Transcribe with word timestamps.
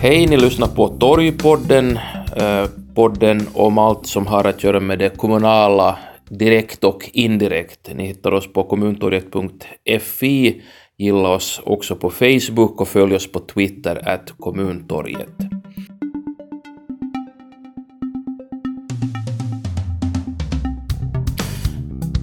Hej, 0.00 0.26
ni 0.26 0.36
lyssnar 0.36 0.68
på 0.68 0.88
Torgpodden, 0.88 1.98
eh, 2.36 2.64
podden 2.94 3.48
om 3.54 3.78
allt 3.78 4.06
som 4.06 4.26
har 4.26 4.44
att 4.44 4.64
göra 4.64 4.80
med 4.80 4.98
det 4.98 5.16
kommunala 5.16 5.98
direkt 6.28 6.84
och 6.84 7.10
indirekt. 7.12 7.90
Ni 7.94 8.06
hittar 8.06 8.32
oss 8.32 8.52
på 8.52 8.64
kommuntorget.fi, 8.64 10.62
gilla 10.98 11.28
oss 11.28 11.60
också 11.64 11.96
på 11.96 12.10
Facebook 12.10 12.80
och 12.80 12.88
följ 12.88 13.14
oss 13.14 13.32
på 13.32 13.40
Twitter, 13.40 14.08
at 14.08 14.32
kommuntorget. 14.38 15.34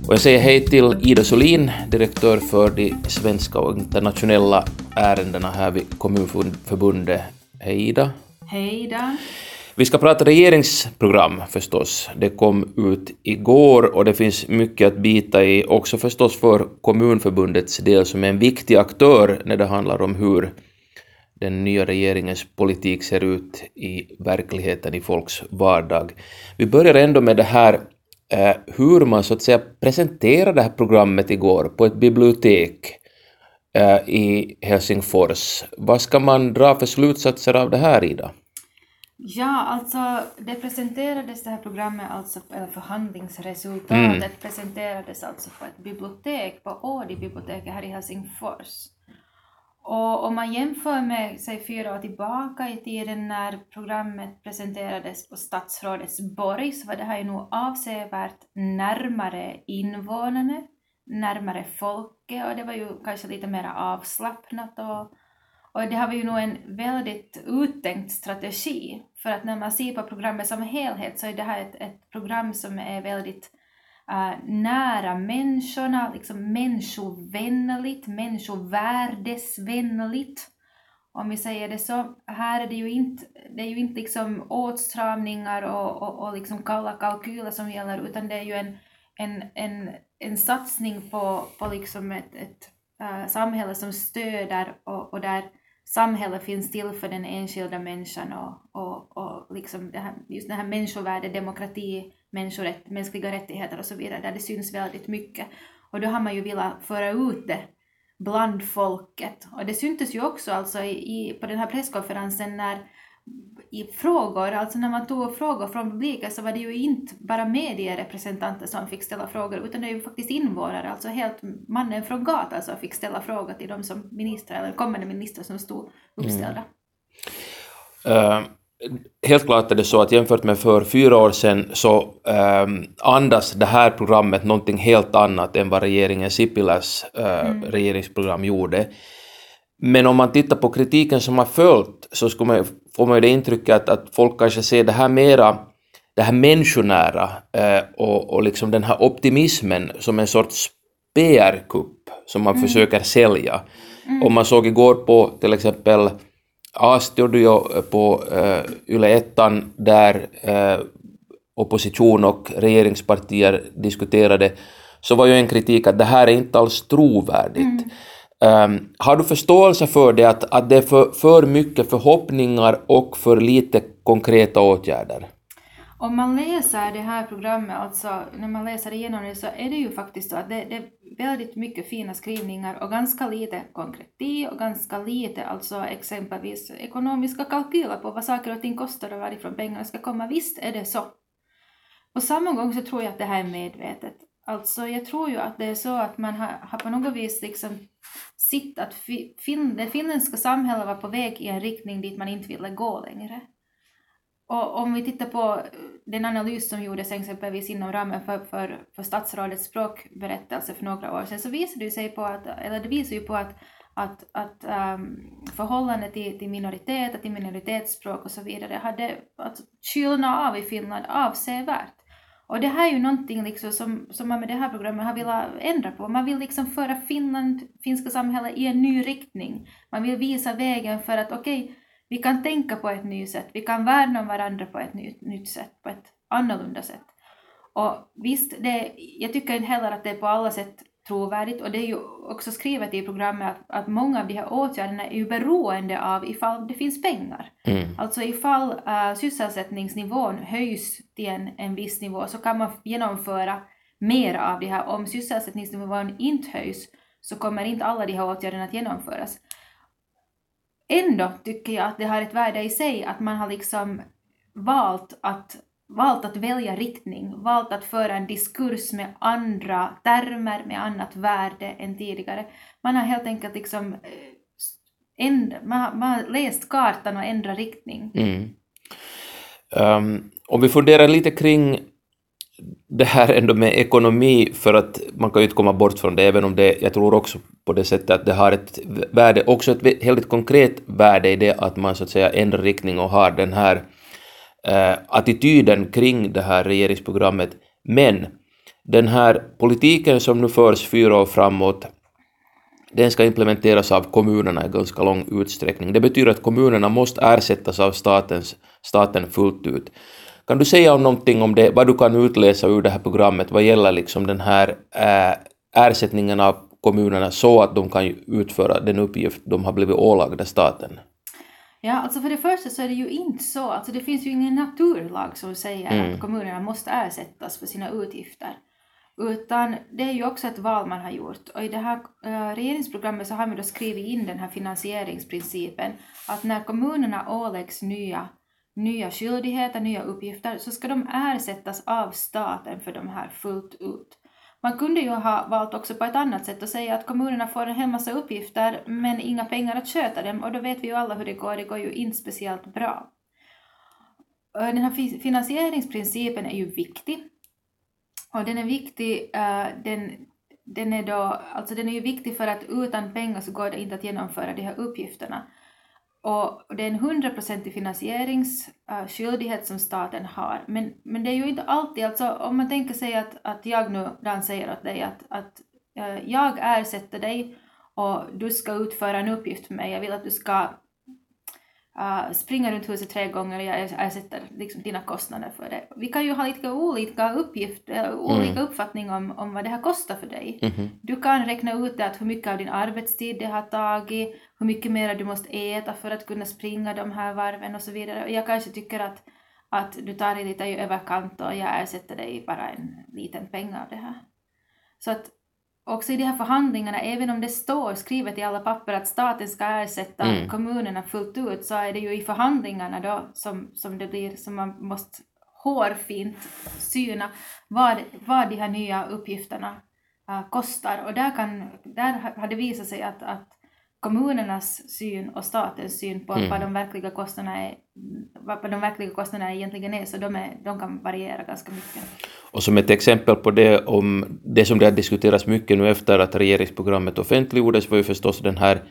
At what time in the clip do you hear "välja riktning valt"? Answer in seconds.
266.38-267.74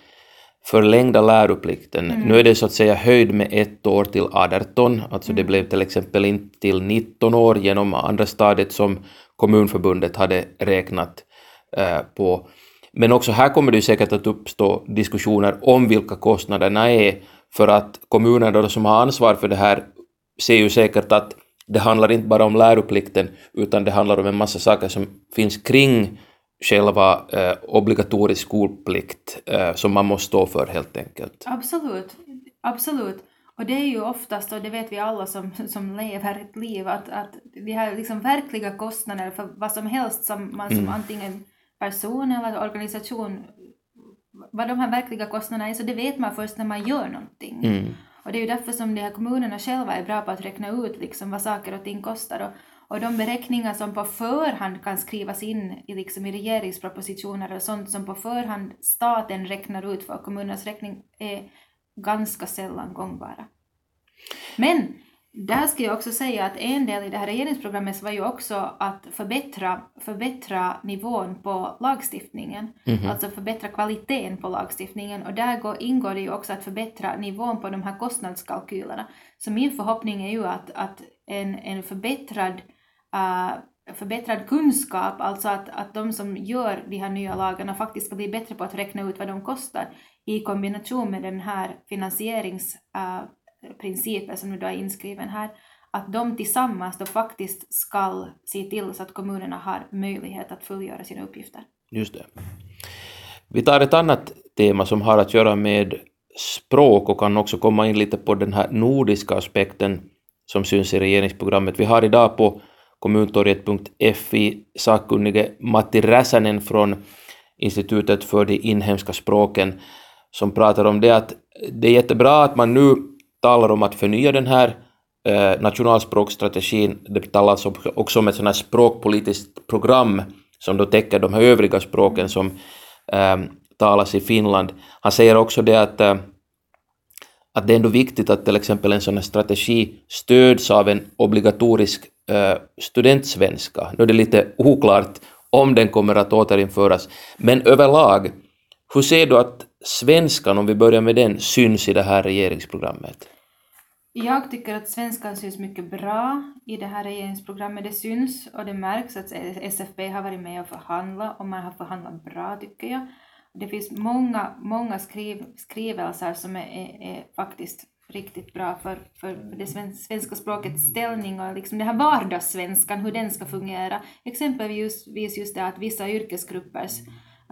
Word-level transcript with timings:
förlängda 0.64 1.20
läroplikten. 1.20 2.10
Mm. 2.10 2.28
Nu 2.28 2.38
är 2.38 2.44
det 2.44 2.54
så 2.54 2.66
att 2.66 2.72
säga 2.72 2.94
höjd 2.94 3.34
med 3.34 3.48
ett 3.50 3.86
år 3.86 4.04
till 4.04 4.26
18, 4.32 5.02
alltså 5.10 5.32
mm. 5.32 5.36
det 5.36 5.44
blev 5.44 5.68
till 5.68 5.82
exempel 5.82 6.24
inte 6.24 6.58
till 6.58 6.82
19 6.82 7.34
år 7.34 7.58
genom 7.58 7.94
andra 7.94 8.26
stadiet 8.26 8.72
som 8.72 8.98
Kommunförbundet 9.36 10.16
hade 10.16 10.44
räknat 10.58 11.24
eh, 11.76 12.00
på. 12.16 12.48
Men 12.96 13.12
också 13.12 13.32
här 13.32 13.48
kommer 13.48 13.72
det 13.72 13.78
ju 13.78 13.82
säkert 13.82 14.12
att 14.12 14.26
uppstå 14.26 14.84
diskussioner 14.88 15.58
om 15.62 15.88
vilka 15.88 16.16
kostnaderna 16.16 16.90
är, 16.90 17.22
för 17.54 17.68
att 17.68 18.00
kommunerna 18.08 18.68
som 18.68 18.84
har 18.84 19.02
ansvar 19.02 19.34
för 19.34 19.48
det 19.48 19.56
här 19.56 19.84
ser 20.42 20.56
ju 20.56 20.70
säkert 20.70 21.12
att 21.12 21.34
det 21.66 21.78
handlar 21.78 22.12
inte 22.12 22.28
bara 22.28 22.44
om 22.44 22.56
läroplikten, 22.56 23.28
utan 23.52 23.84
det 23.84 23.90
handlar 23.90 24.20
om 24.20 24.26
en 24.26 24.36
massa 24.36 24.58
saker 24.58 24.88
som 24.88 25.06
finns 25.34 25.56
kring 25.56 26.20
själva 26.64 27.24
eh, 27.32 27.54
obligatorisk 27.62 28.42
skolplikt 28.42 29.42
eh, 29.46 29.74
som 29.74 29.92
man 29.92 30.06
måste 30.06 30.26
stå 30.26 30.46
för 30.46 30.66
helt 30.66 30.96
enkelt. 30.96 31.44
Absolut, 31.46 32.16
absolut. 32.62 33.24
Och 33.58 33.66
det 33.66 33.72
är 33.72 33.86
ju 33.86 34.02
oftast, 34.02 34.52
och 34.52 34.60
det 34.60 34.70
vet 34.70 34.92
vi 34.92 34.98
alla 34.98 35.26
som, 35.26 35.50
som 35.68 35.96
lever 35.96 36.40
ett 36.40 36.56
liv, 36.56 36.88
att, 36.88 37.08
att 37.08 37.34
de 37.64 37.72
här 37.72 37.96
liksom 37.96 38.20
verkliga 38.20 38.76
kostnader 38.76 39.30
för 39.30 39.48
vad 39.56 39.72
som 39.72 39.86
helst 39.86 40.24
som 40.24 40.56
man 40.56 40.68
som 40.68 40.78
mm. 40.78 40.92
antingen 40.94 41.44
person 41.78 42.32
eller 42.32 42.60
organisation 42.60 43.44
vad 44.52 44.68
de 44.68 44.78
här 44.78 44.90
verkliga 44.90 45.26
kostnaderna 45.26 45.70
är, 45.70 45.74
så 45.74 45.82
det 45.82 45.94
vet 45.94 46.18
man 46.18 46.34
först 46.34 46.58
när 46.58 46.64
man 46.64 46.88
gör 46.88 47.08
någonting. 47.08 47.64
Mm. 47.64 47.94
Och 48.24 48.32
det 48.32 48.38
är 48.38 48.40
ju 48.40 48.46
därför 48.46 48.72
som 48.72 48.94
de 48.94 49.00
här 49.00 49.10
kommunerna 49.10 49.58
själva 49.58 49.94
är 49.94 50.04
bra 50.04 50.20
på 50.20 50.30
att 50.30 50.44
räkna 50.44 50.68
ut 50.68 51.00
liksom 51.00 51.30
vad 51.30 51.42
saker 51.42 51.74
och 51.74 51.84
ting 51.84 52.02
kostar. 52.02 52.40
Och, 52.40 52.50
och 52.94 53.00
de 53.00 53.16
beräkningar 53.16 53.74
som 53.74 53.94
på 53.94 54.04
förhand 54.04 54.82
kan 54.84 54.98
skrivas 54.98 55.42
in 55.42 55.82
i, 55.86 55.94
liksom 55.94 56.26
i 56.26 56.32
regeringspropositioner 56.32 57.52
och 57.52 57.62
sånt 57.62 57.90
som 57.90 58.06
på 58.06 58.14
förhand 58.14 58.72
staten 58.80 59.46
räknar 59.46 59.92
ut 59.94 60.06
för 60.06 60.18
kommunernas 60.18 60.64
räkning 60.64 61.02
är 61.18 61.50
ganska 61.96 62.46
sällan 62.46 62.94
gångbara. 62.94 63.44
Men 64.56 64.94
där 65.36 65.66
ska 65.66 65.82
jag 65.82 65.94
också 65.94 66.12
säga 66.12 66.44
att 66.44 66.56
en 66.56 66.86
del 66.86 67.04
i 67.04 67.10
det 67.10 67.18
här 67.18 67.26
regeringsprogrammet 67.26 68.02
var 68.02 68.10
ju 68.10 68.24
också 68.24 68.76
att 68.78 69.06
förbättra, 69.12 69.82
förbättra 70.00 70.76
nivån 70.82 71.42
på 71.42 71.76
lagstiftningen, 71.80 72.72
mm 72.84 72.98
-hmm. 72.98 73.10
alltså 73.10 73.30
förbättra 73.30 73.68
kvaliteten 73.68 74.36
på 74.36 74.48
lagstiftningen 74.48 75.22
och 75.22 75.34
där 75.34 75.60
går, 75.60 75.76
ingår 75.80 76.14
det 76.14 76.20
ju 76.20 76.30
också 76.30 76.52
att 76.52 76.64
förbättra 76.64 77.16
nivån 77.16 77.60
på 77.60 77.70
de 77.70 77.82
här 77.82 77.98
kostnadskalkylerna. 77.98 79.08
Så 79.38 79.50
min 79.50 79.76
förhoppning 79.76 80.22
är 80.22 80.30
ju 80.30 80.46
att, 80.46 80.70
att 80.74 81.02
en, 81.26 81.54
en 81.54 81.82
förbättrad, 81.82 82.62
uh, 83.14 83.52
förbättrad 83.94 84.48
kunskap, 84.48 85.14
alltså 85.18 85.48
att, 85.48 85.68
att 85.68 85.94
de 85.94 86.12
som 86.12 86.36
gör 86.36 86.84
de 86.88 86.96
här 86.96 87.10
nya 87.10 87.34
lagarna 87.34 87.74
faktiskt 87.74 88.06
ska 88.06 88.16
bli 88.16 88.28
bättre 88.28 88.54
på 88.54 88.64
att 88.64 88.74
räkna 88.74 89.02
ut 89.02 89.18
vad 89.18 89.28
de 89.28 89.40
kostar 89.40 89.88
i 90.26 90.40
kombination 90.40 91.10
med 91.10 91.22
den 91.22 91.40
här 91.40 91.76
finansierings 91.88 92.74
uh, 92.96 93.24
principer 93.80 94.36
som 94.36 94.50
nu 94.50 94.58
då 94.58 94.66
är 94.66 94.72
inskriven 94.72 95.28
här, 95.28 95.50
att 95.90 96.12
de 96.12 96.36
tillsammans 96.36 96.98
då 96.98 97.06
faktiskt 97.06 97.74
ska 97.74 98.28
se 98.44 98.62
till 98.62 98.94
så 98.94 99.02
att 99.02 99.14
kommunerna 99.14 99.56
har 99.56 99.86
möjlighet 99.92 100.52
att 100.52 100.64
fullgöra 100.64 101.04
sina 101.04 101.22
uppgifter. 101.22 101.62
Just 101.90 102.14
det. 102.14 102.24
Vi 103.48 103.62
tar 103.62 103.80
ett 103.80 103.94
annat 103.94 104.32
tema 104.56 104.86
som 104.86 105.02
har 105.02 105.18
att 105.18 105.34
göra 105.34 105.56
med 105.56 105.94
språk 106.36 107.08
och 107.08 107.20
kan 107.20 107.36
också 107.36 107.58
komma 107.58 107.86
in 107.86 107.98
lite 107.98 108.16
på 108.16 108.34
den 108.34 108.52
här 108.52 108.68
nordiska 108.70 109.34
aspekten 109.34 110.02
som 110.46 110.64
syns 110.64 110.94
i 110.94 111.00
regeringsprogrammet. 111.00 111.80
Vi 111.80 111.84
har 111.84 112.04
idag 112.04 112.36
på 112.36 112.60
kommuntorget.fi 112.98 114.64
sakkunnige 114.78 115.50
Matti 115.60 116.00
Räsänen 116.00 116.60
från 116.60 117.04
Institutet 117.58 118.24
för 118.24 118.44
de 118.44 118.58
inhemska 118.62 119.12
språken 119.12 119.80
som 120.30 120.50
pratar 120.50 120.84
om 120.84 121.00
det 121.00 121.10
att 121.10 121.34
det 121.72 121.88
är 121.88 121.92
jättebra 121.92 122.44
att 122.44 122.56
man 122.56 122.74
nu 122.74 123.13
talar 123.44 123.70
om 123.70 123.82
att 123.82 123.94
förnya 123.94 124.32
den 124.32 124.46
här 124.46 124.76
eh, 125.28 125.60
nationalspråkstrategin. 125.60 126.98
Det 127.08 127.32
talas 127.32 127.66
också 127.94 128.18
om 128.18 128.28
ett 128.28 128.34
sådant 128.34 128.56
här 128.56 128.62
språkpolitiskt 128.64 129.66
program 129.66 130.22
som 130.58 130.76
då 130.76 130.86
täcker 130.86 131.18
de 131.18 131.34
här 131.34 131.40
övriga 131.40 131.80
språken 131.80 132.28
som 132.28 132.46
eh, 133.12 133.36
talas 133.78 134.14
i 134.14 134.20
Finland. 134.20 134.72
Han 135.00 135.12
säger 135.12 135.36
också 135.36 135.62
det 135.62 135.76
att, 135.76 136.00
eh, 136.00 136.16
att 137.54 137.66
det 137.66 137.72
är 137.72 137.76
ändå 137.76 137.88
viktigt 137.88 138.30
att 138.30 138.44
till 138.44 138.56
exempel 138.56 138.92
en 138.92 139.00
sån 139.00 139.14
här 139.14 139.22
strategi 139.22 139.94
stöds 140.08 140.70
av 140.70 140.88
en 140.88 141.00
obligatorisk 141.16 142.04
eh, 142.30 142.56
studentsvenska. 142.80 143.92
Nu 143.98 144.02
är 144.04 144.06
det 144.06 144.14
lite 144.14 144.46
oklart 144.58 145.20
om 145.50 145.74
den 145.74 145.88
kommer 145.88 146.14
att 146.14 146.32
återinföras, 146.32 147.08
men 147.36 147.62
överlag, 147.62 148.30
hur 148.94 149.02
ser 149.02 149.26
du 149.26 149.38
att 149.38 149.66
svenskan, 149.84 150.58
om 150.58 150.66
vi 150.66 150.74
börjar 150.74 151.00
med 151.00 151.16
den, 151.16 151.40
syns 151.40 151.88
i 151.88 151.92
det 151.92 152.02
här 152.02 152.22
regeringsprogrammet? 152.22 153.28
Jag 154.12 154.50
tycker 154.50 154.74
att 154.74 154.88
svenskan 154.88 155.36
syns 155.36 155.58
mycket 155.58 155.90
bra 155.90 156.52
i 156.66 156.76
det 156.76 156.86
här 156.86 157.04
regeringsprogrammet. 157.04 157.84
Det 157.84 157.92
syns 157.92 158.48
och 158.54 158.64
det 158.64 158.74
märks 158.74 159.16
att 159.16 159.32
SFP 159.62 160.08
har 160.08 160.22
varit 160.22 160.40
med 160.40 160.60
och 160.60 160.68
förhandlat 160.68 161.40
och 161.40 161.46
man 161.46 161.62
har 161.62 161.72
förhandlat 161.72 162.24
bra 162.24 162.56
tycker 162.60 162.86
jag. 162.86 163.06
Det 163.54 163.68
finns 163.68 163.90
många, 163.90 164.54
många 164.58 164.98
skriv, 164.98 165.44
skrivelser 165.56 166.34
som 166.34 166.56
är, 166.56 166.66
är, 166.66 167.16
är 167.16 167.24
faktiskt 167.36 167.84
riktigt 168.08 168.52
bra 168.52 168.78
för, 168.82 168.98
för 169.20 169.34
det 169.58 169.66
svenska 169.66 170.36
språkets 170.36 170.82
ställning 170.82 171.40
och 171.40 171.54
liksom 171.54 171.78
det 171.78 171.84
här 171.84 171.94
vardagssvenskan, 171.94 173.00
hur 173.00 173.12
den 173.12 173.30
ska 173.30 173.44
fungera. 173.44 174.02
Exempelvis 174.24 175.06
just 175.38 175.54
det 175.54 175.64
att 175.64 175.78
vissa 175.78 176.08
yrkesgruppers 176.10 177.00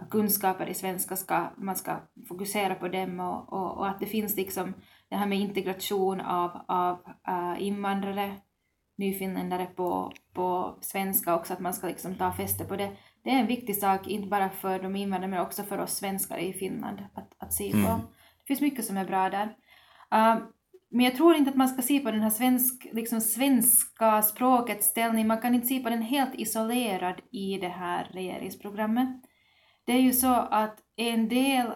kunskaper 0.09 0.69
i 0.69 0.73
svenska 0.73 1.15
ska, 1.15 1.47
man 1.57 1.75
ska 1.75 1.95
fokusera 2.27 2.75
på 2.75 2.87
dem 2.87 3.19
och, 3.19 3.53
och, 3.53 3.77
och 3.77 3.87
att 3.87 3.99
det 3.99 4.05
finns 4.05 4.35
liksom 4.35 4.73
det 5.09 5.15
här 5.15 5.25
med 5.25 5.39
integration 5.39 6.21
av, 6.21 6.61
av 6.67 6.97
uh, 7.29 7.63
invandrare, 7.63 8.35
nyfinländare 8.97 9.65
på, 9.65 10.11
på 10.33 10.77
svenska 10.81 11.35
också, 11.35 11.53
att 11.53 11.59
man 11.59 11.73
ska 11.73 11.87
liksom 11.87 12.15
ta 12.15 12.31
fäste 12.31 12.65
på 12.65 12.75
det. 12.75 12.91
Det 13.23 13.29
är 13.29 13.39
en 13.39 13.47
viktig 13.47 13.75
sak, 13.75 14.07
inte 14.07 14.27
bara 14.27 14.49
för 14.49 14.79
de 14.79 14.95
invandrare 14.95 15.31
men 15.31 15.39
också 15.39 15.63
för 15.63 15.77
oss 15.77 15.93
svenskar 15.93 16.37
i 16.37 16.53
Finland 16.53 16.99
att, 17.13 17.33
att 17.37 17.53
se 17.53 17.71
på. 17.71 17.77
Mm. 17.77 17.99
Det 18.39 18.47
finns 18.47 18.61
mycket 18.61 18.85
som 18.85 18.97
är 18.97 19.05
bra 19.05 19.29
där. 19.29 19.45
Uh, 20.15 20.43
men 20.93 21.05
jag 21.05 21.15
tror 21.15 21.35
inte 21.35 21.49
att 21.49 21.55
man 21.55 21.67
ska 21.67 21.81
se 21.81 21.99
på 21.99 22.11
den 22.11 22.21
här 22.21 22.29
svensk, 22.29 22.87
liksom 22.91 23.21
svenska 23.21 24.21
språkets 24.21 24.87
ställning, 24.87 25.27
man 25.27 25.41
kan 25.41 25.55
inte 25.55 25.67
se 25.67 25.79
på 25.79 25.89
den 25.89 26.01
helt 26.01 26.35
isolerad 26.35 27.21
i 27.31 27.57
det 27.57 27.67
här 27.67 28.09
regeringsprogrammet. 28.13 29.09
Det 29.85 29.93
är 29.93 30.01
ju 30.01 30.13
så 30.13 30.33
att 30.33 30.79
en 30.95 31.29
del 31.29 31.67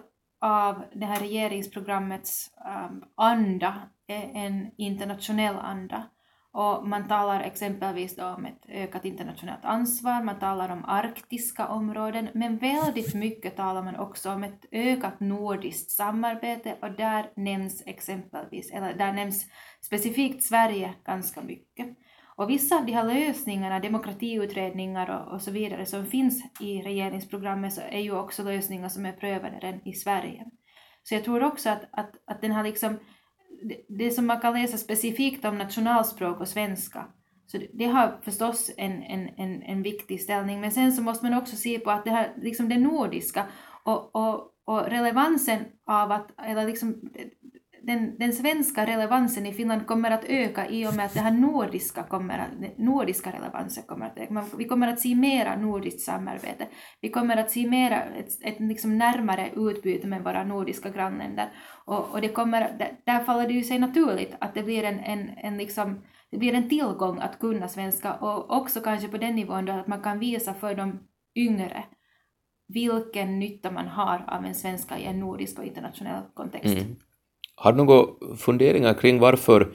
av 0.42 0.84
det 0.94 1.06
här 1.06 1.20
regeringsprogrammets 1.20 2.52
um, 2.90 3.04
anda 3.16 3.76
är 4.08 4.32
en 4.34 4.72
internationell 4.78 5.56
anda. 5.56 6.10
Och 6.52 6.88
man 6.88 7.08
talar 7.08 7.40
exempelvis 7.42 8.18
om 8.18 8.46
ett 8.46 8.66
ökat 8.70 9.06
internationellt 9.06 9.66
ansvar, 9.66 10.24
man 10.24 10.40
talar 10.40 10.70
om 10.70 10.86
arktiska 10.86 11.68
områden, 11.68 12.30
men 12.34 12.58
väldigt 12.58 13.14
mycket 13.14 13.56
talar 13.56 13.84
man 13.84 13.96
också 13.96 14.32
om 14.32 14.44
ett 14.44 14.66
ökat 14.72 15.20
nordiskt 15.20 15.92
samarbete 15.92 16.76
och 16.82 16.92
där 16.92 17.32
nämns 17.36 17.84
exempelvis, 17.86 18.72
eller 18.72 18.94
där 18.94 19.14
nämns 19.14 19.46
specifikt 19.82 20.44
Sverige 20.44 20.94
ganska 21.06 21.42
mycket. 21.42 21.88
Och 22.38 22.50
vissa 22.50 22.78
av 22.78 22.86
de 22.86 22.92
här 22.92 23.04
lösningarna, 23.04 23.80
demokratiutredningar 23.80 25.10
och, 25.10 25.34
och 25.34 25.42
så 25.42 25.52
vidare 25.52 25.86
som 25.86 26.06
finns 26.06 26.44
i 26.60 26.82
regeringsprogrammet 26.82 27.74
så 27.74 27.82
är 27.82 28.00
ju 28.00 28.12
också 28.12 28.44
lösningar 28.44 28.90
som 28.90 29.06
är 29.06 29.12
prövade 29.12 29.60
redan 29.62 29.88
i 29.88 29.94
Sverige. 29.94 30.46
Så 31.04 31.14
jag 31.14 31.24
tror 31.24 31.44
också 31.44 31.70
att, 31.70 31.84
att, 31.92 32.12
att 32.28 32.42
den 32.42 32.52
här 32.52 32.64
liksom, 32.64 33.00
det, 33.64 33.98
det 33.98 34.12
som 34.12 34.26
man 34.26 34.42
kan 34.42 34.54
läsa 34.54 34.78
specifikt 34.78 35.46
om 35.46 35.58
nationalspråk 35.58 36.40
och 36.40 36.48
svenska, 36.48 37.08
så 37.48 37.58
det, 37.58 37.68
det 37.74 37.86
har 37.86 38.20
förstås 38.22 38.72
en, 38.78 39.04
en, 39.04 39.30
en, 39.38 39.62
en 39.62 39.82
viktig 39.82 40.22
ställning, 40.22 40.62
men 40.62 40.72
sen 40.72 40.94
så 40.94 41.02
måste 41.02 41.26
man 41.26 41.38
också 41.38 41.56
se 41.56 41.80
på 41.80 41.92
att 41.92 42.06
det 42.06 42.12
här, 42.12 42.34
liksom 42.38 42.70
det 42.70 42.78
nordiska 42.78 43.46
och, 43.84 44.16
och, 44.16 44.52
och 44.66 44.86
relevansen 44.86 45.66
av 45.86 46.12
att, 46.12 46.32
eller 46.42 46.68
liksom 46.68 47.10
den, 47.88 48.18
den 48.18 48.34
svenska 48.34 48.86
relevansen 48.86 49.46
i 49.46 49.54
Finland 49.54 49.88
kommer 49.88 50.12
att 50.12 50.24
öka 50.24 50.68
i 50.70 50.88
och 50.88 50.96
med 50.96 51.06
att 51.06 51.14
det 51.14 51.20
här 51.20 51.32
nordiska, 51.32 52.04
kommer 52.04 52.40
att, 52.40 52.78
nordiska 52.78 53.32
relevansen 53.32 53.84
kommer 53.84 54.06
att 54.06 54.18
öka. 54.18 54.46
Vi 54.58 54.66
kommer 54.66 54.88
att 54.88 55.00
se 55.00 55.16
mera 55.16 55.56
nordiskt 55.56 56.02
samarbete. 56.02 56.68
Vi 57.02 57.10
kommer 57.10 57.38
att 57.38 57.52
se 57.52 57.68
mera 57.68 58.02
ett, 58.04 58.30
ett 58.42 58.60
liksom 58.60 58.98
närmare 58.98 59.50
utbyte 59.56 60.08
med 60.08 60.24
våra 60.24 60.44
nordiska 60.44 60.90
grannländer. 60.90 61.50
Och, 61.86 62.14
och 62.14 62.22
det 62.22 62.30
kommer, 62.30 62.78
där 63.06 63.24
faller 63.24 63.48
det 63.48 63.54
ju 63.54 63.64
sig 63.64 63.80
naturligt 63.80 64.36
att 64.40 64.54
det 64.54 64.64
blir 64.64 64.84
en, 64.84 65.00
en, 65.00 65.30
en 65.38 65.58
liksom, 65.58 66.02
det 66.32 66.38
blir 66.38 66.54
en 66.54 66.70
tillgång 66.70 67.20
att 67.20 67.40
kunna 67.40 67.68
svenska 67.68 68.14
och 68.14 68.58
också 68.58 68.82
kanske 68.82 69.08
på 69.08 69.18
den 69.18 69.36
nivån 69.36 69.66
då 69.66 69.74
att 69.74 69.88
man 69.88 70.02
kan 70.02 70.20
visa 70.20 70.54
för 70.54 70.76
de 70.76 71.00
yngre 71.36 71.84
vilken 72.68 73.40
nytta 73.40 73.72
man 73.72 73.88
har 73.88 74.26
av 74.28 74.46
en 74.46 74.56
svenska 74.56 74.98
i 74.98 75.06
en 75.06 75.20
nordisk 75.20 75.60
och 75.60 75.66
internationell 75.66 76.24
kontext. 76.34 76.78
Mm. 76.78 76.96
Har 77.60 77.72
du 77.72 77.78
några 77.78 78.06
funderingar 78.38 78.94
kring 78.94 79.20
varför 79.20 79.68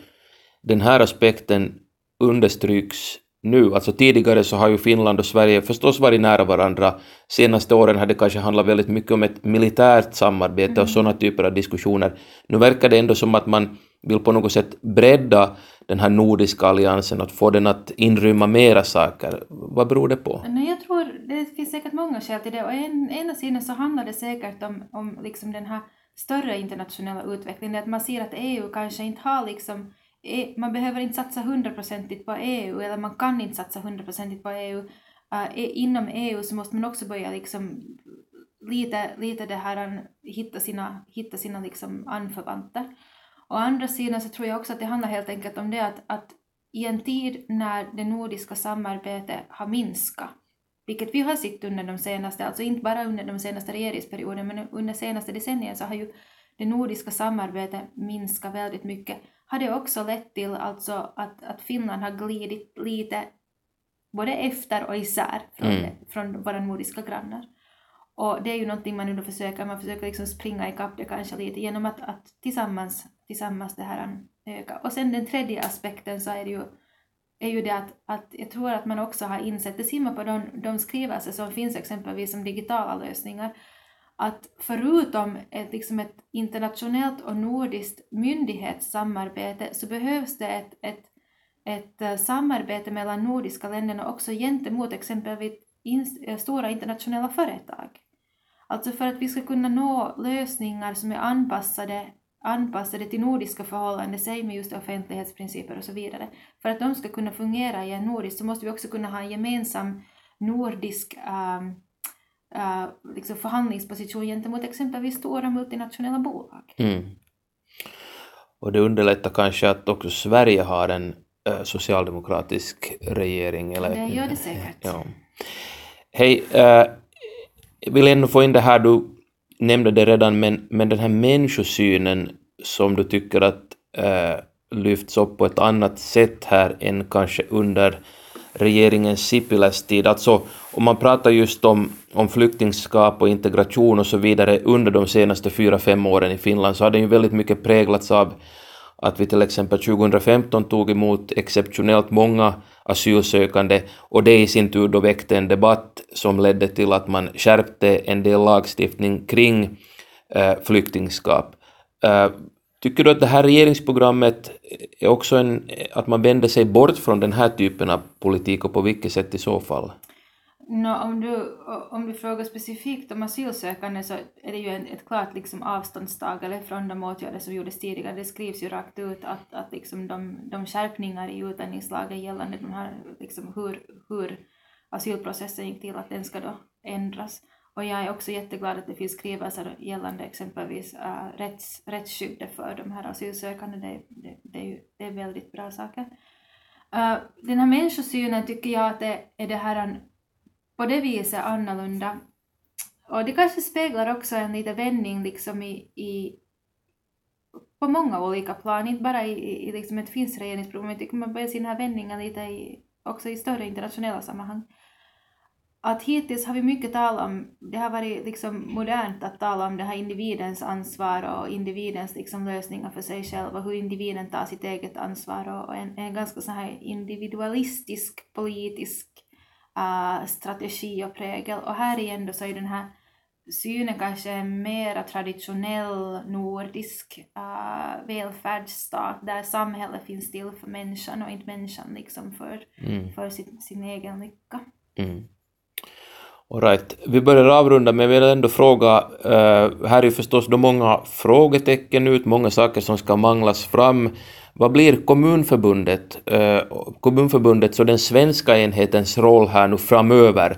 den 0.63 0.81
här 0.81 1.01
aspekten 1.01 1.75
understryks 2.23 2.99
nu? 3.43 3.75
Alltså 3.75 3.93
tidigare 3.93 4.45
så 4.45 4.57
har 4.57 4.69
ju 4.69 4.79
Finland 4.79 5.19
och 5.19 5.27
Sverige 5.27 5.63
förstås 5.63 6.01
varit 6.01 6.21
nära 6.21 6.45
varandra. 6.45 6.95
Senaste 7.29 7.75
åren 7.75 7.97
har 7.97 8.07
det 8.07 8.15
kanske 8.15 8.39
handlat 8.39 8.67
väldigt 8.67 8.89
mycket 8.89 9.11
om 9.11 9.23
ett 9.23 9.45
militärt 9.45 10.15
samarbete 10.15 10.73
och 10.73 10.79
mm. 10.79 10.89
sådana 10.89 11.13
typer 11.13 11.45
av 11.45 11.55
diskussioner. 11.55 12.19
Nu 12.49 12.59
verkar 12.59 12.89
det 12.89 12.99
ändå 12.99 13.15
som 13.15 13.35
att 13.35 13.47
man 13.47 13.79
vill 14.03 14.19
på 14.19 14.33
något 14.33 14.53
sätt 14.53 14.83
bredda 14.83 15.57
den 15.89 16.01
här 16.01 16.11
nordiska 16.11 16.67
alliansen 16.67 17.21
och 17.21 17.31
få 17.31 17.51
den 17.51 17.67
att 17.67 17.91
inrymma 17.91 18.47
mera 18.47 18.85
saker. 18.85 19.45
Vad 19.49 19.89
beror 19.89 20.09
det 20.09 20.17
på? 20.17 20.43
Nej, 20.49 20.69
jag 20.69 20.81
tror 20.81 21.29
det 21.29 21.57
finns 21.57 21.71
säkert 21.71 21.93
många 21.93 22.21
skäl 22.21 22.41
till 22.41 22.53
det 22.53 22.63
och 22.63 22.73
en, 22.73 23.11
ena 23.11 23.35
sidan 23.35 23.63
så 23.63 23.73
handlar 23.73 24.05
det 24.05 24.13
säkert 24.13 24.63
om, 24.63 24.85
om 24.93 25.19
liksom 25.23 25.53
den 25.53 25.67
här 25.67 25.81
större 26.23 26.59
internationella 26.59 27.23
utveckling, 27.23 27.73
det 27.73 27.79
är 27.79 27.83
att 27.83 27.89
man 27.89 28.01
ser 28.01 28.21
att 28.21 28.35
EU 28.35 28.73
kanske 28.73 29.05
inte 29.05 29.21
har 29.21 29.47
liksom, 29.47 29.95
e, 30.23 30.55
man 30.57 30.73
behöver 30.73 31.01
inte 31.01 31.15
satsa 31.15 31.41
hundraprocentigt 31.41 32.27
på 32.27 32.33
EU 32.33 32.81
eller 32.81 32.97
man 32.97 33.15
kan 33.15 33.41
inte 33.41 33.55
satsa 33.55 33.81
hundraprocentigt 33.81 34.43
på 34.43 34.51
EU. 34.51 34.79
Uh, 34.79 35.43
eh, 35.43 35.59
e, 35.59 35.73
inom 35.73 36.09
EU 36.09 36.43
så 36.43 36.55
måste 36.55 36.77
man 36.77 36.91
också 36.91 37.07
börja 37.07 37.31
liksom 37.31 37.83
lite, 38.61 39.11
lite 39.17 39.47
det 39.47 39.55
här, 39.55 39.77
eh, 39.77 40.01
hitta 40.23 40.61
sina, 40.61 41.05
hitta 41.09 41.37
sina 41.37 41.61
liksom 41.61 42.09
anförvanter. 42.09 42.97
Å 43.49 43.55
andra 43.55 43.89
sidan 43.89 44.21
så 44.21 44.29
tror 44.29 44.49
jag 44.49 44.61
också 44.61 44.73
att 44.73 44.81
det 44.81 44.87
handlar 44.87 45.09
helt 45.09 45.29
enkelt 45.29 45.59
om 45.59 45.71
det 45.71 45.81
att, 45.81 46.03
att 46.07 46.31
i 46.73 46.87
en 46.87 47.01
tid 47.01 47.47
när 47.49 47.97
det 47.97 48.05
nordiska 48.05 48.55
samarbetet 48.55 49.41
har 49.49 49.67
minskat 49.67 50.42
vilket 50.93 51.15
vi 51.15 51.21
har 51.21 51.37
sett 51.37 51.65
under 51.65 51.85
de 51.85 51.99
senaste, 51.99 52.47
alltså 52.47 52.63
inte 52.63 52.83
bara 52.83 53.05
under 53.05 53.25
de 53.25 53.39
senaste 53.39 53.73
regeringsperioderna, 53.73 54.43
men 54.43 54.69
under 54.69 54.95
senaste 54.95 55.33
decennien 55.33 55.77
så 55.77 55.85
har 55.85 55.95
ju 55.95 56.13
det 56.59 56.67
nordiska 56.67 57.11
samarbetet 57.11 57.83
minskat 57.95 58.55
väldigt 58.55 58.85
mycket. 58.85 59.17
Har 59.47 59.59
det 59.59 59.75
också 59.75 60.05
lett 60.05 60.35
till 60.35 60.55
alltså 60.55 61.13
att, 61.17 61.43
att 61.43 61.61
Finland 61.61 62.03
har 62.03 62.11
glidit 62.11 62.73
lite 62.79 63.25
både 64.13 64.33
efter 64.33 64.87
och 64.87 64.97
isär 64.97 65.43
från, 65.55 65.71
mm. 65.71 65.91
från 66.09 66.43
våra 66.43 66.61
nordiska 66.61 67.03
grannar. 67.03 67.45
Och 68.15 68.43
det 68.43 68.51
är 68.51 68.57
ju 68.57 68.67
någonting 68.67 68.97
man 68.97 69.17
nu 69.17 69.23
försöker, 69.23 69.67
man 69.67 69.81
försöker 69.81 70.07
liksom 70.07 70.27
springa 70.27 70.69
ikapp 70.69 70.97
det 70.97 71.05
kanske 71.05 71.37
lite 71.37 71.61
genom 71.61 71.87
att, 71.87 72.01
att 72.01 72.27
tillsammans, 72.43 73.07
tillsammans 73.27 73.77
det 73.77 73.83
här 73.83 74.19
öka. 74.47 74.81
Och 74.85 74.93
sen 74.93 75.13
den 75.13 75.27
tredje 75.27 75.61
aspekten 75.61 76.21
så 76.21 76.31
är 76.31 76.45
det 76.45 76.51
ju 76.51 76.63
är 77.43 77.49
ju 77.49 77.63
det 77.63 77.71
att, 77.71 78.03
att 78.07 78.27
jag 78.31 78.51
tror 78.51 78.71
att 78.71 78.87
man 78.87 78.99
också 78.99 79.25
har 79.25 79.39
insett, 79.39 79.77
det 79.77 79.85
ser 79.85 80.01
man 80.01 80.15
på 80.15 80.25
de, 80.25 80.43
de 80.55 80.79
skrivelser 80.79 81.33
som 81.33 81.53
finns 81.53 81.77
exempelvis 81.77 82.35
om 82.35 82.45
digitala 82.45 82.95
lösningar, 82.95 83.57
att 84.17 84.49
förutom 84.59 85.39
ett, 85.51 85.73
liksom 85.73 86.01
ett 86.01 86.17
internationellt 86.33 87.21
och 87.21 87.37
nordiskt 87.37 88.13
myndighetssamarbete 88.13 89.75
så 89.75 89.87
behövs 89.87 90.39
det 90.39 90.47
ett, 90.47 90.75
ett, 90.83 91.05
ett 91.65 92.03
eh, 92.03 92.17
samarbete 92.17 92.91
mellan 92.91 93.25
nordiska 93.25 93.69
länderna 93.69 94.09
också 94.09 94.33
gentemot 94.33 94.93
exempelvis 94.93 95.53
in, 95.85 96.19
eh, 96.27 96.37
stora 96.37 96.71
internationella 96.71 97.29
företag. 97.29 97.89
Alltså 98.67 98.93
för 98.93 99.07
att 99.07 99.19
vi 99.19 99.29
ska 99.29 99.41
kunna 99.41 99.69
nå 99.69 100.15
lösningar 100.19 100.95
som 100.95 101.13
är 101.13 101.17
anpassade 101.17 102.07
anpassade 102.43 103.05
till 103.05 103.21
nordiska 103.21 103.65
förhållanden, 103.65 104.21
säg 104.21 104.43
med 104.43 104.57
just 104.57 104.73
offentlighetsprinciper 104.73 105.79
och 105.79 105.85
så 105.85 105.93
vidare. 105.93 106.29
För 106.63 106.69
att 106.69 106.79
de 106.79 106.95
ska 106.95 107.09
kunna 107.09 107.31
fungera 107.31 107.85
i 107.85 107.93
en 107.93 108.05
nordisk 108.05 108.39
så 108.39 108.45
måste 108.45 108.67
vi 108.67 108.73
också 108.73 108.89
kunna 108.89 109.11
ha 109.11 109.21
en 109.21 109.31
gemensam 109.31 110.03
nordisk 110.41 111.15
uh, 111.17 111.63
uh, 112.59 112.89
liksom 113.15 113.37
förhandlingsposition 113.37 114.27
gentemot 114.27 114.65
exempelvis 114.65 115.19
stora 115.19 115.51
multinationella 115.51 116.19
bolag. 116.19 116.75
Mm. 116.77 117.11
Och 118.61 118.73
det 118.73 118.81
underlättar 118.81 119.31
kanske 119.31 119.71
att 119.71 119.89
också 119.89 120.11
Sverige 120.11 120.63
har 120.63 120.89
en 120.89 121.15
uh, 121.49 121.63
socialdemokratisk 121.63 122.93
regering? 123.01 123.75
Eller? 123.75 123.91
Det 123.91 124.15
gör 124.15 124.29
det 124.29 124.37
säkert. 124.49 124.77
Ja. 124.81 125.05
Hej, 126.15 126.45
jag 127.81 127.93
vill 127.93 128.07
ändå 128.07 128.29
få 128.29 128.43
in 128.43 128.53
det 128.53 128.61
här, 128.61 128.79
du 128.79 129.22
nämnde 129.63 129.91
det 129.91 130.05
redan, 130.05 130.41
men, 130.41 130.67
men 130.71 130.89
den 130.89 130.99
här 130.99 131.09
människosynen 131.09 132.31
som 132.63 132.97
du 132.97 133.05
tycker 133.05 133.41
att 133.41 133.63
äh, 133.97 134.35
lyfts 134.75 135.17
upp 135.17 135.39
på 135.39 135.47
ett 135.47 135.59
annat 135.59 135.99
sätt 135.99 136.45
här 136.45 136.77
än 136.81 137.05
kanske 137.05 137.43
under 137.49 137.99
regeringen 138.53 139.17
Sipiläs 139.17 139.83
tid. 139.83 140.07
Alltså 140.07 140.43
om 140.73 140.85
man 140.85 140.97
pratar 140.97 141.31
just 141.31 141.65
om, 141.65 141.93
om 142.13 142.29
flyktingskap 142.29 143.23
och 143.23 143.29
integration 143.29 143.99
och 143.99 144.07
så 144.07 144.17
vidare 144.17 144.59
under 144.59 144.91
de 144.91 145.07
senaste 145.07 145.51
fyra, 145.51 145.79
fem 145.79 146.07
åren 146.07 146.33
i 146.33 146.39
Finland 146.39 146.77
så 146.77 146.85
har 146.85 146.91
det 146.91 146.99
ju 146.99 147.07
väldigt 147.07 147.33
mycket 147.33 147.63
präglats 147.63 148.11
av 148.11 148.35
att 148.97 149.21
vi 149.21 149.27
till 149.27 149.43
exempel 149.43 149.79
2015 149.79 150.65
tog 150.65 150.91
emot 150.91 151.33
exceptionellt 151.37 152.11
många 152.11 152.55
asylsökande 152.85 153.83
och 153.99 154.25
det 154.25 154.39
i 154.39 154.47
sin 154.47 154.69
tur 154.71 154.89
då 154.89 155.01
väckte 155.01 155.37
en 155.37 155.49
debatt 155.49 156.01
som 156.13 156.41
ledde 156.41 156.69
till 156.69 156.93
att 156.93 157.09
man 157.09 157.29
skärpte 157.35 157.97
en 157.97 158.23
del 158.23 158.45
lagstiftning 158.45 159.27
kring 159.27 159.79
eh, 160.35 160.55
flyktingskap. 160.65 161.57
Eh, 162.05 162.31
tycker 162.83 163.05
du 163.05 163.11
att 163.11 163.21
det 163.21 163.27
här 163.27 163.43
regeringsprogrammet 163.43 164.51
är 165.01 165.09
också 165.09 165.37
en, 165.37 165.71
att 165.93 166.07
man 166.07 166.23
vänder 166.23 166.49
sig 166.49 166.65
bort 166.65 166.99
från 166.99 167.21
den 167.21 167.33
här 167.33 167.49
typen 167.49 167.91
av 167.91 168.01
politik 168.21 168.65
och 168.65 168.73
på 168.73 168.81
vilket 168.81 169.13
sätt 169.13 169.35
i 169.35 169.39
så 169.39 169.61
fall? 169.61 169.93
No, 170.69 170.89
om, 170.89 171.21
du, 171.21 171.57
om 171.91 172.07
du 172.07 172.15
frågar 172.15 172.45
specifikt 172.45 173.13
om 173.13 173.23
asylsökande 173.23 174.03
så 174.03 174.15
är 174.43 174.53
det 174.53 174.59
ju 174.59 174.69
en, 174.69 174.87
ett 174.87 175.07
klart 175.07 175.35
liksom 175.35 175.63
avståndstagande 175.63 176.63
från 176.63 176.89
de 176.89 177.03
åtgärder 177.03 177.39
som 177.39 177.55
gjordes 177.55 177.79
tidigare. 177.79 178.17
Det 178.17 178.25
skrivs 178.25 178.63
ju 178.63 178.69
rakt 178.69 178.99
ut 178.99 179.25
att, 179.25 179.55
att 179.55 179.73
liksom 179.73 180.09
de, 180.09 180.39
de 180.51 180.67
skärpningar 180.67 181.29
i 181.29 181.39
utlänningslagen 181.39 182.21
gällande 182.21 182.59
de 182.59 182.73
här, 182.73 182.95
liksom 183.21 183.53
hur, 183.55 183.87
hur 184.09 184.47
asylprocessen 184.91 185.69
gick 185.69 185.81
till, 185.81 185.97
att 185.97 186.09
den 186.09 186.25
ska 186.25 186.41
då 186.41 186.57
ändras. 186.85 187.43
Och 187.75 187.85
jag 187.85 188.01
är 188.05 188.11
också 188.11 188.31
jätteglad 188.31 188.79
att 188.79 188.87
det 188.87 188.95
finns 188.95 189.13
skrivelser 189.13 189.77
gällande 189.79 190.25
exempelvis 190.25 190.95
äh, 190.95 191.27
rätts, 191.37 191.83
rättsskyddet 191.87 192.57
för 192.57 192.75
de 192.77 192.93
här 192.93 193.05
asylsökande. 193.05 193.79
Det, 193.79 194.03
det, 194.09 194.37
det, 194.45 194.59
är, 194.59 194.65
ju, 194.65 194.81
det 194.99 195.05
är 195.05 195.13
väldigt 195.13 195.53
bra 195.53 195.71
saker. 195.71 196.03
Uh, 196.95 197.17
den 197.43 197.59
här 197.59 197.67
människosynen 197.67 198.47
tycker 198.47 198.71
jag 198.71 198.91
att 198.91 199.01
det 199.01 199.25
är 199.37 199.49
det 199.49 199.57
här 199.57 200.01
på 200.77 200.87
det 200.87 201.01
viset 201.01 201.45
annorlunda. 201.45 202.21
Och 203.09 203.25
det 203.25 203.33
kanske 203.33 203.61
speglar 203.61 204.17
också 204.17 204.37
en 204.37 204.53
liten 204.53 204.77
vändning 204.77 205.23
liksom 205.23 205.63
i, 205.63 205.75
i 205.95 206.39
på 207.81 207.89
många 207.89 208.21
olika 208.21 208.55
plan, 208.55 208.89
inte 208.89 209.03
bara 209.03 209.27
i, 209.27 209.69
i 209.69 209.73
liksom 209.73 209.99
ett 209.99 210.11
finskt 210.11 210.41
regeringsprogram, 210.41 210.91
jag 210.91 210.99
tycker 210.99 211.17
man 211.17 211.33
börjar 211.33 211.49
se 211.49 211.59
den 211.59 211.67
här 211.67 211.79
vändningen 211.79 212.19
lite 212.19 212.41
i, 212.41 212.79
också 213.03 213.29
i 213.29 213.37
större 213.37 213.67
internationella 213.67 214.23
sammanhang. 214.23 214.63
Att 215.81 216.03
hittills 216.03 216.47
har 216.47 216.55
vi 216.55 216.63
mycket 216.63 216.93
talat 216.93 217.25
om, 217.25 217.57
det 217.61 217.79
har 217.79 217.91
varit 217.91 218.25
liksom 218.25 218.75
modernt 218.75 219.25
att 219.25 219.41
tala 219.41 219.67
om 219.67 219.77
det 219.77 219.85
här 219.85 219.97
individens 219.97 220.63
ansvar 220.63 221.23
och 221.23 221.49
individens 221.49 222.15
liksom 222.15 222.45
lösningar 222.45 222.91
för 222.91 223.03
sig 223.03 223.25
själv 223.25 223.57
och 223.57 223.63
hur 223.63 223.73
individen 223.73 224.31
tar 224.31 224.45
sitt 224.45 224.65
eget 224.65 224.97
ansvar 224.97 225.65
och 225.65 225.77
en, 225.77 225.99
en 225.99 226.15
ganska 226.15 226.41
så 226.41 226.51
här 226.51 226.79
individualistisk 226.81 228.33
politisk 228.33 229.09
uh, 229.79 230.27
strategi 230.27 231.05
och 231.05 231.15
prägel. 231.15 231.59
Och 231.59 231.75
här 231.75 231.99
igen 231.99 232.27
då 232.27 232.33
så 232.33 232.45
är 232.45 232.55
den 232.55 232.67
här 232.67 232.87
synen 233.51 233.99
kanske 233.99 234.31
en 234.31 234.63
mera 234.63 235.03
traditionell 235.03 236.21
nordisk 236.27 237.19
uh, 237.39 238.07
välfärdsstat 238.07 239.27
där 239.27 239.43
samhället 239.43 240.05
finns 240.05 240.31
till 240.31 240.51
för 240.61 240.67
människan 240.67 241.23
och 241.23 241.31
inte 241.31 241.47
människan 241.47 241.95
liksom 241.95 242.33
för, 242.33 242.65
mm. 242.77 243.13
för 243.13 243.31
sin, 243.31 243.61
sin 243.61 243.85
egen 243.85 244.21
lycka. 244.21 244.61
Mm. 244.95 245.29
Alright, 246.55 246.97
Vi 247.07 247.21
börjar 247.21 247.45
avrunda 247.45 247.93
men 247.93 248.11
jag 248.11 248.21
vill 248.21 248.23
ändå 248.23 248.49
fråga, 248.49 249.05
uh, 249.25 249.87
här 249.87 249.99
är 249.99 250.03
ju 250.03 250.11
förstås 250.11 250.47
då 250.47 250.57
många 250.57 251.01
frågetecken 251.05 252.09
ut, 252.09 252.25
många 252.25 252.51
saker 252.51 252.81
som 252.81 252.99
ska 252.99 253.17
manglas 253.17 253.65
fram. 253.65 254.11
Vad 254.55 254.73
blir 254.73 255.07
Kommunförbundet, 255.07 256.19
uh, 256.33 256.83
Kommunförbundets 257.01 257.81
och 257.81 257.87
den 257.87 257.99
svenska 257.99 258.59
enhetens 258.59 259.19
roll 259.19 259.49
här 259.49 259.69
nu 259.69 259.79
framöver 259.79 260.57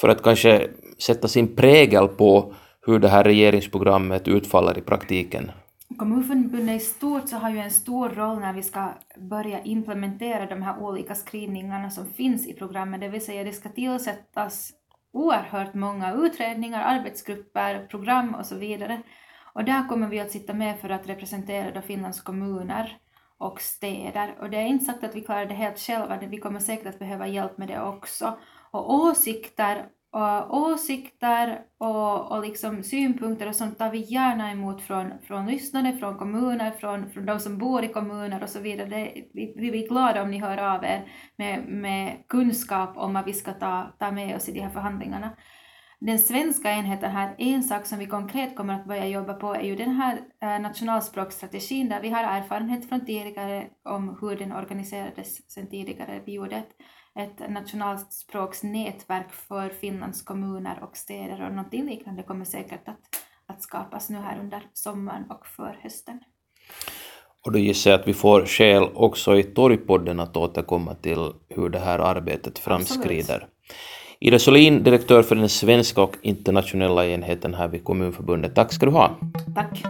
för 0.00 0.08
att 0.08 0.22
kanske 0.22 0.68
sätta 0.98 1.28
sin 1.28 1.56
prägel 1.56 2.08
på 2.08 2.54
hur 2.86 2.98
det 2.98 3.08
här 3.08 3.24
regeringsprogrammet 3.24 4.28
utfaller 4.28 4.78
i 4.78 4.80
praktiken? 4.80 5.50
Kommunförbundet 5.98 6.76
i 6.76 6.84
stort 6.84 7.28
så 7.28 7.36
har 7.36 7.50
ju 7.50 7.58
en 7.58 7.70
stor 7.70 8.08
roll 8.08 8.38
när 8.38 8.52
vi 8.52 8.62
ska 8.62 8.88
börja 9.30 9.62
implementera 9.62 10.46
de 10.46 10.62
här 10.62 10.82
olika 10.82 11.14
skrivningarna 11.14 11.90
som 11.90 12.06
finns 12.06 12.46
i 12.46 12.52
programmet, 12.52 13.00
det 13.00 13.08
vill 13.08 13.24
säga 13.24 13.44
det 13.44 13.52
ska 13.52 13.68
tillsättas 13.68 14.72
oerhört 15.12 15.74
många 15.74 16.12
utredningar, 16.12 16.82
arbetsgrupper, 16.82 17.86
program 17.86 18.34
och 18.34 18.46
så 18.46 18.54
vidare. 18.54 19.02
Och 19.52 19.64
där 19.64 19.88
kommer 19.88 20.08
vi 20.08 20.20
att 20.20 20.30
sitta 20.30 20.54
med 20.54 20.80
för 20.80 20.90
att 20.90 21.08
representera 21.08 21.70
då 21.70 21.80
Finlands 21.80 22.20
kommuner 22.20 22.98
och 23.38 23.60
städer. 23.60 24.36
Och 24.40 24.50
det 24.50 24.56
är 24.56 24.66
inte 24.66 24.84
sagt 24.84 25.04
att 25.04 25.14
vi 25.14 25.20
klarar 25.20 25.46
det 25.46 25.54
helt 25.54 25.78
själva, 25.78 26.18
vi 26.18 26.38
kommer 26.38 26.60
säkert 26.60 26.86
att 26.86 26.98
behöva 26.98 27.26
hjälp 27.26 27.58
med 27.58 27.68
det 27.68 27.80
också. 27.80 28.38
Och 28.70 28.94
åsikter 28.94 29.86
och 30.10 30.56
åsikter 30.56 31.60
och, 31.78 32.32
och 32.32 32.42
liksom 32.42 32.82
synpunkter 32.82 33.48
och 33.48 33.54
sånt 33.54 33.78
tar 33.78 33.90
vi 33.90 33.98
gärna 33.98 34.50
emot 34.50 34.82
från, 34.82 35.12
från 35.22 35.46
lyssnare, 35.46 35.96
från 35.96 36.18
kommuner, 36.18 36.70
från, 36.70 37.10
från 37.10 37.26
de 37.26 37.40
som 37.40 37.58
bor 37.58 37.84
i 37.84 37.88
kommuner 37.88 38.42
och 38.42 38.48
så 38.48 38.60
vidare. 38.60 38.88
Det, 38.88 39.12
vi, 39.34 39.54
vi 39.56 39.70
blir 39.70 39.88
glada 39.88 40.22
om 40.22 40.30
ni 40.30 40.38
hör 40.38 40.58
av 40.58 40.84
er 40.84 41.08
med, 41.36 41.64
med 41.68 42.24
kunskap 42.28 42.96
om 42.96 43.14
vad 43.14 43.24
vi 43.24 43.32
ska 43.32 43.52
ta, 43.52 43.96
ta 43.98 44.10
med 44.10 44.36
oss 44.36 44.48
i 44.48 44.52
de 44.52 44.60
här 44.60 44.70
förhandlingarna. 44.70 45.30
Den 46.00 46.18
svenska 46.18 46.70
enheten 46.70 47.10
här, 47.10 47.34
en 47.38 47.62
sak 47.62 47.86
som 47.86 47.98
vi 47.98 48.06
konkret 48.06 48.56
kommer 48.56 48.74
att 48.74 48.86
börja 48.86 49.06
jobba 49.06 49.34
på 49.34 49.54
är 49.54 49.62
ju 49.62 49.76
den 49.76 49.90
här 49.90 50.20
eh, 50.42 50.60
nationalspråksstrategin 50.60 51.88
där 51.88 52.00
vi 52.00 52.08
har 52.08 52.24
erfarenhet 52.24 52.88
från 52.88 53.06
tidigare 53.06 53.66
om 53.84 54.18
hur 54.20 54.36
den 54.36 54.52
organiserades 54.52 55.50
sen 55.52 55.70
tidigare. 55.70 56.22
Vi 56.26 56.32
gjorde 56.32 56.56
ett 56.56 56.70
ett 57.14 57.50
nationalspråksnätverk 57.50 59.30
för 59.30 59.68
Finlands 59.68 60.22
kommuner 60.22 60.78
och 60.82 60.96
städer 60.96 61.44
och 61.44 61.52
någonting 61.52 61.86
liknande 61.86 62.22
kommer 62.22 62.44
säkert 62.44 62.88
att, 62.88 63.00
att 63.46 63.62
skapas 63.62 64.10
nu 64.10 64.18
här 64.18 64.38
under 64.40 64.62
sommaren 64.72 65.30
och 65.30 65.46
för 65.46 65.78
hösten. 65.82 66.20
Och 67.46 67.52
då 67.52 67.58
gissar 67.58 67.90
jag 67.90 68.00
att 68.00 68.08
vi 68.08 68.14
får 68.14 68.46
skäl 68.46 68.88
också 68.94 69.38
i 69.38 69.42
Torgpodden 69.42 70.20
att 70.20 70.36
återkomma 70.36 70.94
till 70.94 71.32
hur 71.48 71.68
det 71.68 71.78
här 71.78 71.98
arbetet 71.98 72.58
framskrider. 72.58 73.34
Absolut. 73.34 73.54
Ida 74.20 74.38
Solin, 74.38 74.82
direktör 74.82 75.22
för 75.22 75.36
den 75.36 75.48
svenska 75.48 76.02
och 76.02 76.16
internationella 76.22 77.06
enheten 77.06 77.54
här 77.54 77.68
vid 77.68 77.84
Kommunförbundet. 77.84 78.54
Tack 78.54 78.72
ska 78.72 78.86
du 78.86 78.92
ha. 78.92 79.16
Tack. 79.54 79.84